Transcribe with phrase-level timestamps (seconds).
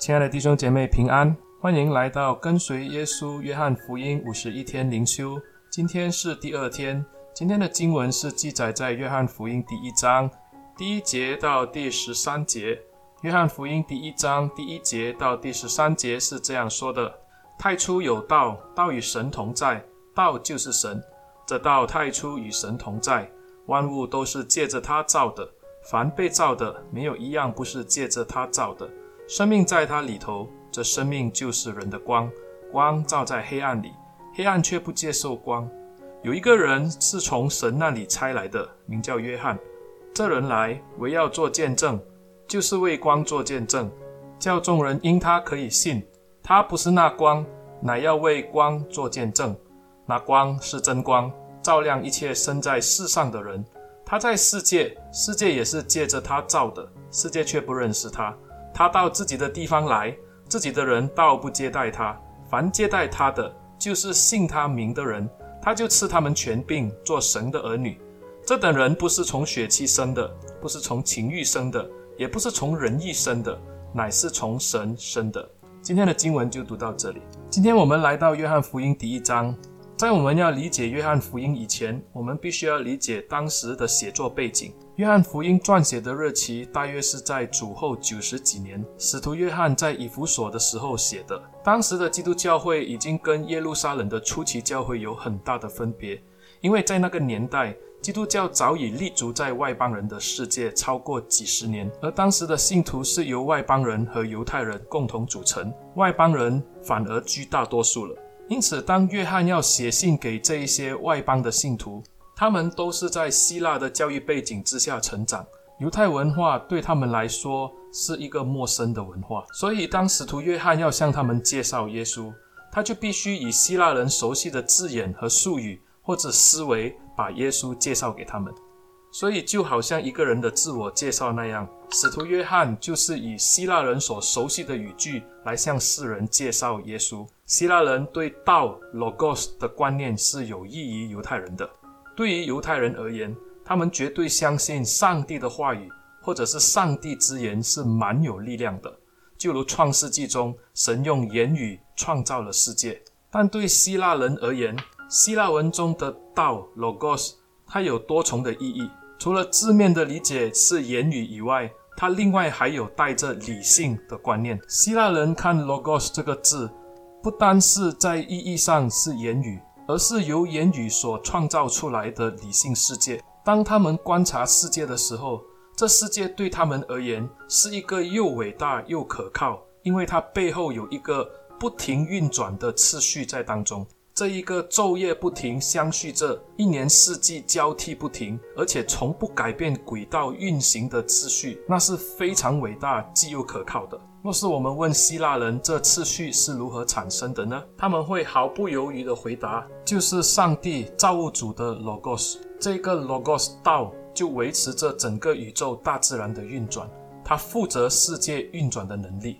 [0.00, 5.38] 亲爱的弟兄姐妹平安，欢迎来到跟随耶稣约翰福音五十一天灵修。
[5.70, 7.04] 今天是第二天，
[7.34, 10.28] 今天的经文是记载在约翰福音第一章
[10.74, 12.80] 第一节到第十三节。
[13.20, 17.14] 约翰福音第一章第一节到第十三节是这样说的：
[17.58, 20.98] 太初有道，道与神同在，道就是神。
[21.46, 23.30] 这道太初与神同在，
[23.66, 25.46] 万物都是借着他造的。
[25.90, 28.88] 凡被造的，没有一样不是借着他造的。
[29.30, 32.28] 生命在他里头，这生命就是人的光。
[32.72, 33.92] 光照在黑暗里，
[34.34, 35.70] 黑暗却不接受光。
[36.24, 39.56] 有一个人是从神那里差来的，名叫约翰。
[40.12, 42.02] 这人来唯要做见证，
[42.48, 43.88] 就是为光做见证，
[44.36, 46.04] 叫众人因他可以信。
[46.42, 47.46] 他不是那光，
[47.80, 49.56] 乃要为光做见证。
[50.06, 51.30] 那光是真光，
[51.62, 53.64] 照亮一切生在世上的人。
[54.04, 58.36] 他在世界，世界也是借着他造的，世界却不认识他。
[58.80, 60.16] 他到自己的地方来，
[60.48, 62.18] 自己的人倒不接待他。
[62.48, 65.28] 凡接待他的，就是信他名的人，
[65.60, 68.00] 他就赐他们权柄，做神的儿女。
[68.42, 70.26] 这等人不是从血气生的，
[70.62, 71.86] 不是从情欲生的，
[72.16, 73.60] 也不是从人意生的，
[73.92, 75.46] 乃是从神生的。
[75.82, 77.20] 今天的经文就读到这里。
[77.50, 79.54] 今天我们来到约翰福音第一章。
[79.94, 84.72] 在我们要理解约翰福音以前，我们必须要理解当时的写作背景。
[85.00, 91.42] 约翰福音撰写的日期大约是在主后九十几年，使徒约翰在以弗所的时候写的。
[91.64, 96.22] 当时的基督教会已经跟耶路撒冷的初期教会有很大的分别，
[96.60, 108.14] 因为在那个年代，基督教早已立足在外邦人的世界超过几十年，而当时的信徒是由外邦人和犹太人共同组成，外邦人反而居大多数了。
[108.48, 112.02] 因此，当约翰要写信给这一些外邦的信徒，
[112.40, 115.46] 他们都是在希腊的教育背景之下成长，
[115.78, 119.44] 犹太文化对他们来说是一个陌生的文化。
[119.52, 122.32] 所以，当使徒约翰要向他们介绍耶稣，
[122.72, 128.50] 他就必须以希腊人熟悉的字眼和术语或者思维，把耶稣介绍给他们。
[129.12, 137.28] 所以，就好像一个人的自我介绍那样，使徒约翰就是以希腊人所熟悉的语句来向世人介绍耶稣。
[137.44, 141.68] 希腊人对道 （logos） 的观念是有益于犹太人的。
[142.16, 143.34] 对于犹太人而言，
[143.64, 145.88] 他们绝对相信上帝的话语
[146.22, 148.92] 或者是上帝之言是蛮有力量的，
[149.38, 153.00] 就如创世纪中神用言语创造了世界。
[153.30, 154.76] 但对希腊人而言，
[155.08, 157.34] 希腊文中的道 （logos）
[157.66, 158.90] 它有多重的意义。
[159.18, 164.58] 除了字面的理解是言语以外，它另外还有带着理性的观念。
[164.68, 166.70] 希腊人看 “logos” 这个字，
[167.22, 173.20] 不单是在意义上是言语，而是由言语所创造出来的理性世界。
[173.44, 175.40] 当他们观察世界的时候，
[175.76, 183.84] 这世界对他们而言是一个又伟大又可靠，因为它背后有一个不停运转的次序在当中。
[184.14, 194.00] 这一个昼夜不停相续着，一年四季交替不停，而且从不改变轨道运行的次序，那是非常伟大、既又可靠的。
[194.22, 197.62] 若是我们问希腊人这次序是如何产生的呢？
[197.74, 202.36] 他们会毫不犹豫地回答：就是上帝造物主的 logos。
[202.60, 206.86] 这个 logos 道就维持着整个宇宙大自然的运转，
[207.24, 209.38] 它负责世界运转的能力。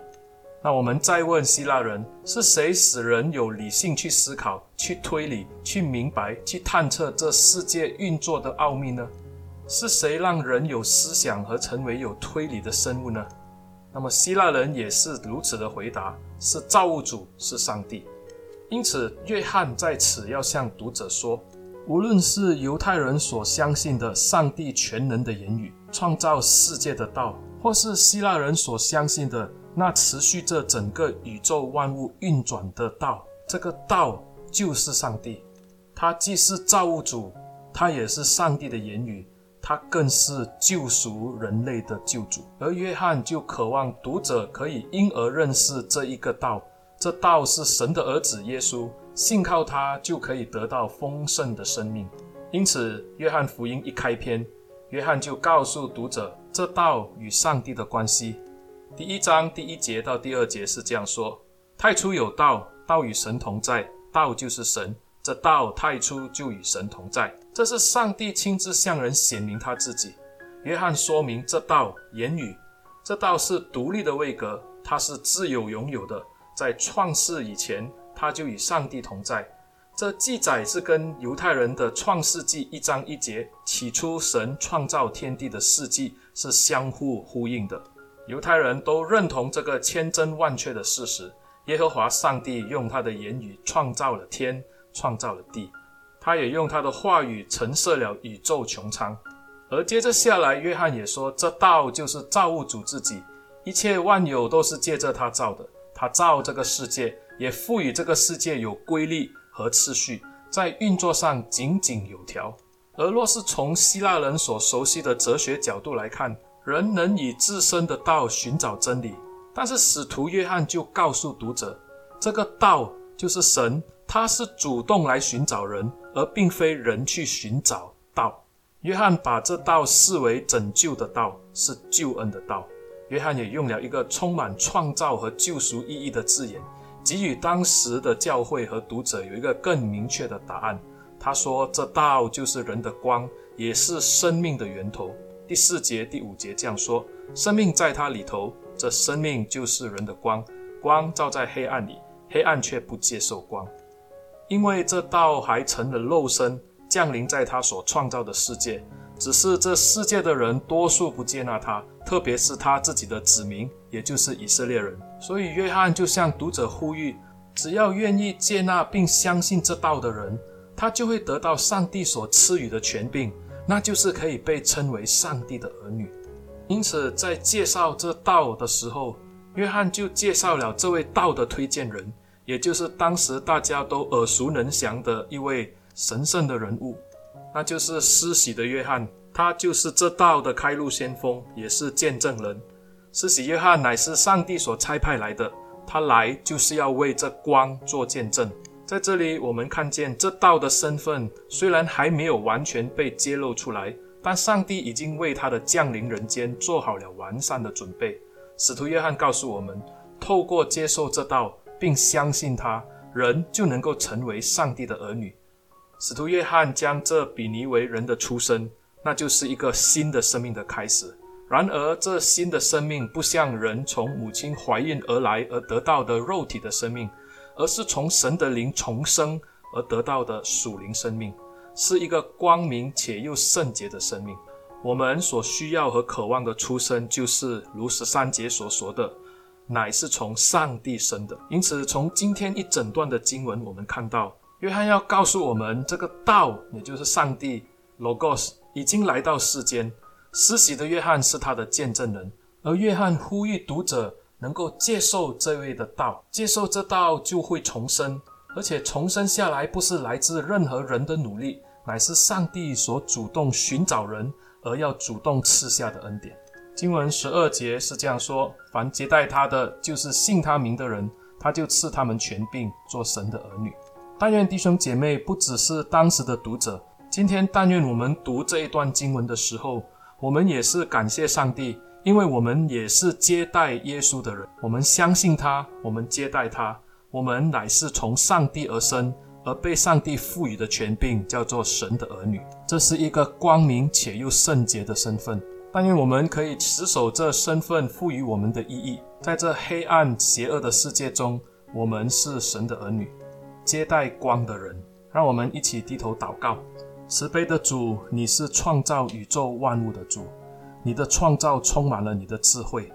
[0.64, 9.06] 那我们再问希腊人：是谁使人有理性去思考、去推理、去明白、去探测这世界运作的奥秘呢？
[9.68, 13.22] 是谁让人有思想和成为有推理的生物呢？
[13.92, 18.06] 那么希腊人也是如此的回答：是造物主，是上帝。
[18.68, 21.42] 因此，约翰在此要向读者说：
[21.88, 34.22] 无论是犹太人所相信的上帝全能的言语、创造世界的道，或是希腊人所相信的，那持续着整个宇宙万物运转的道，这个道
[34.52, 35.42] 就是上帝。
[35.92, 37.32] 他既是造物主，
[37.74, 39.26] 他也是上帝的言语，
[39.70, 42.42] 他更是救赎人类的救主。
[42.58, 46.60] 而约翰就渴望读者可以因而认识这一个道，
[46.98, 52.04] 这道是神的儿子耶稣，信靠他就可以得到丰盛的生命。
[52.50, 54.44] 因此，约翰福音一开篇，
[54.88, 58.34] 约翰就告诉读者这道与上帝的关系。
[58.96, 61.40] 第一章第一节到第二节是这样说：
[61.78, 64.96] 太初有道，道与神同在，道就是神。
[65.22, 67.34] 这道太初就与神同在。
[67.52, 70.14] 这是上帝亲自向人显明他自己。
[70.64, 72.56] 约翰说明这道言语，
[73.02, 76.22] 这道是独立的位格，它是自有拥有的。
[76.56, 79.48] 在创世以前，它就与上帝同在。
[79.96, 87.82] 这记载是跟犹太人的创世纪一章一节起初神创造天地的事迹是相互呼应的。
[88.26, 91.30] 犹太人都认同这个千真万确的事实：
[91.66, 95.70] 耶和华上帝用他的言语创造了天，创造了地，
[96.20, 99.16] 他也用他的话语陈设了宇宙穹苍。
[99.70, 103.22] 而接着下来，约翰也说，这道就是造物主自己，
[103.64, 105.64] 一切万有都是借着他造的。
[105.94, 112.56] 他造这个世界，也赋予这个世界有规律和次序，在运作上井井有条。
[112.96, 119.14] 而若是从希腊人所熟悉的哲学角度来看，人能以自身的道寻找真理，
[119.54, 121.78] 但是使徒约翰就告诉读者，
[122.18, 128.44] 这个道就是神，他是主动来寻找人，而并非人去寻找道。
[128.80, 132.66] 约翰把这道视为拯救的道，是救恩的道。
[133.10, 136.60] 约翰也用了一个充满创造和救赎意义的字眼，
[137.04, 140.76] 给予当时的教会和读者有一个更明确的答案。
[141.20, 145.14] 他说：“这道就是人的光，也是生命的源头。”
[145.46, 150.44] 第四节、第五节这样说：“生命在他里头，这生命就是人的光。
[150.82, 151.96] 光照在黑暗里，
[152.28, 153.64] 黑暗却不接受光，
[154.50, 158.84] 因为这道还成了肉身，降临在他所创造的世界。
[159.16, 164.98] 只是这世界的人多数不接纳他，特别是他自己的子民，也就是以色列人。
[165.20, 167.14] 所以约翰就向读者呼吁：
[167.54, 170.36] 只要愿意接纳并相信这道的人，
[170.74, 173.32] 他就会得到上帝所赐予的权柄。”
[173.68, 176.10] 那就是可以被称为上帝的儿女。
[176.66, 179.14] 因此，在介绍这道的时候，
[179.54, 182.12] 约翰就介绍了这位道的推荐人，
[182.44, 186.96] 也就是当时大家都耳熟能详的一位神圣的人物，
[187.54, 189.06] 那就是施洗的约翰。
[189.32, 192.60] 他就是这道的开路先锋，也是见证人。
[193.12, 195.50] 施洗约翰乃是上帝所差派来的，
[195.86, 198.50] 他来就是要为这光做见证。
[198.84, 208.20] 在这里，我们看见这道的身份虽然还没有完全被揭露出来，但上帝已经为他的降临人间做好了完善的准备。
[208.58, 209.80] 使徒约翰告诉我们，
[210.18, 215.34] 透过接受这道并相信他，人就能够成为上帝的儿女。
[215.98, 218.70] 使徒约翰将这比拟为人的出生，
[219.04, 221.12] 那就是一个新的生命的开始。
[221.48, 227.10] 然而，这新的生命不像人从母亲怀孕而来而得到的肉体的生命。
[227.56, 229.38] 而是从神的灵重生
[229.74, 231.34] 而得到的属灵生命，
[231.74, 234.34] 是一个光明且又圣洁的生命。
[234.82, 239.12] 我们所需要和渴望的出生，就是如十三节所说的，
[239.70, 241.38] 乃是从上帝生的。
[241.48, 247.64] 因此，从今天一整段的经文，我们看到约翰要告诉我们，这个道，也就是上帝
[248.00, 249.90] Logos，已经来到世间。
[250.32, 252.32] 施洗的约翰是他的见证人，
[252.62, 254.14] 而约翰呼吁读者。
[254.42, 258.18] 能够接受这位的道，接受这道就会重生，
[258.56, 264.32] 而且重生下来不是来自任何人的努力，乃是上帝所主动寻找人
[264.62, 266.34] 而要主动赐下的恩典。
[266.80, 273.70] 经文十二节是这样说：凡接待他的，就是信他名的人，他就赐他们权柄做神的儿女。
[274.18, 279.82] 但愿弟兄姐妹不只是当时的读者，今天但愿我们读这一段经文的时候，
[280.20, 281.78] 我们也是感谢上帝。
[282.02, 286.74] 因为我们也是接待耶稣的人，我们相信他，我们接待他，
[287.10, 289.12] 我们乃是从上帝而生，
[289.44, 292.40] 而被上帝赋予的权柄叫做神的儿女。
[292.66, 295.38] 这是一个光明且又圣洁的身份。
[295.72, 301.40] 但愿我们可以持守这身份赋予我们的意义，在这黑暗邪恶的世界中，
[301.72, 303.08] 我们是神的儿女，
[303.64, 304.76] 接待光的人。
[305.12, 306.58] 让我们一起低头祷告：
[307.08, 310.26] 慈悲的主，你是创造宇宙万物的主。
[310.82, 312.90] 你的创造充满了你的智慧，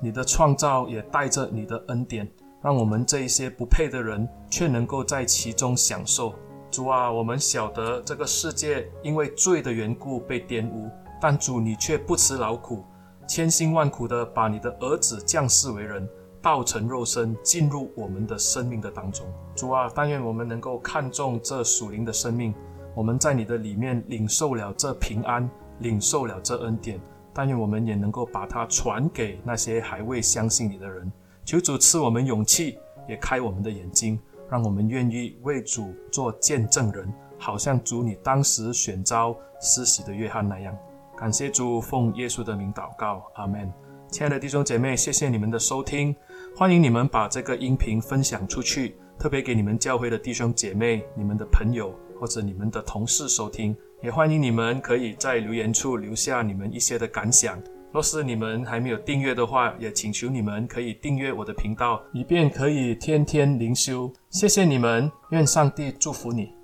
[0.00, 2.30] 你的创造也带着你的恩典，
[2.62, 6.34] 让我们这一些不配的人却能够在其中享受。
[6.70, 10.88] 主啊，我们晓得这个世界因为罪的缘故被玷污，
[11.20, 12.84] 但主你却不辞劳苦，
[13.26, 16.08] 千辛万苦地把你的儿子降世为人，
[16.40, 19.26] 道成肉身进入我们的生命的当中。
[19.54, 22.54] 主啊，但愿我们能够看重这属灵的生命，
[22.94, 25.48] 我们在你的里面领受了这平安。
[25.80, 27.00] 领受了这恩典，
[27.32, 31.12] 但愿我们也能够把它传给那些还未相信你的人。
[31.44, 32.76] 求主赐我们勇气，
[33.08, 34.18] 也开我们的眼睛，
[34.50, 40.76] 让我们愿意为主做见证人，好像主你当时选召施洗的约翰那样。
[41.18, 43.68] 感谢主，奉耶稣的名祷告，阿门。
[44.08, 46.14] 亲爱的弟兄姐妹，谢谢你们的收听，
[46.56, 53.76] 欢迎你们把这个音频分享出去，特别给你们教会的弟兄姐妹、你们的朋友或者你们的同事收听。
[54.00, 57.60] 也欢迎你们可以在留言处留下你们一些的感想。
[57.90, 64.08] 若是你们还没有订阅的话，也请求你们可以订阅我的频道，以便可以天天灵修。
[64.30, 66.57] 谢谢你们，愿上帝祝福你。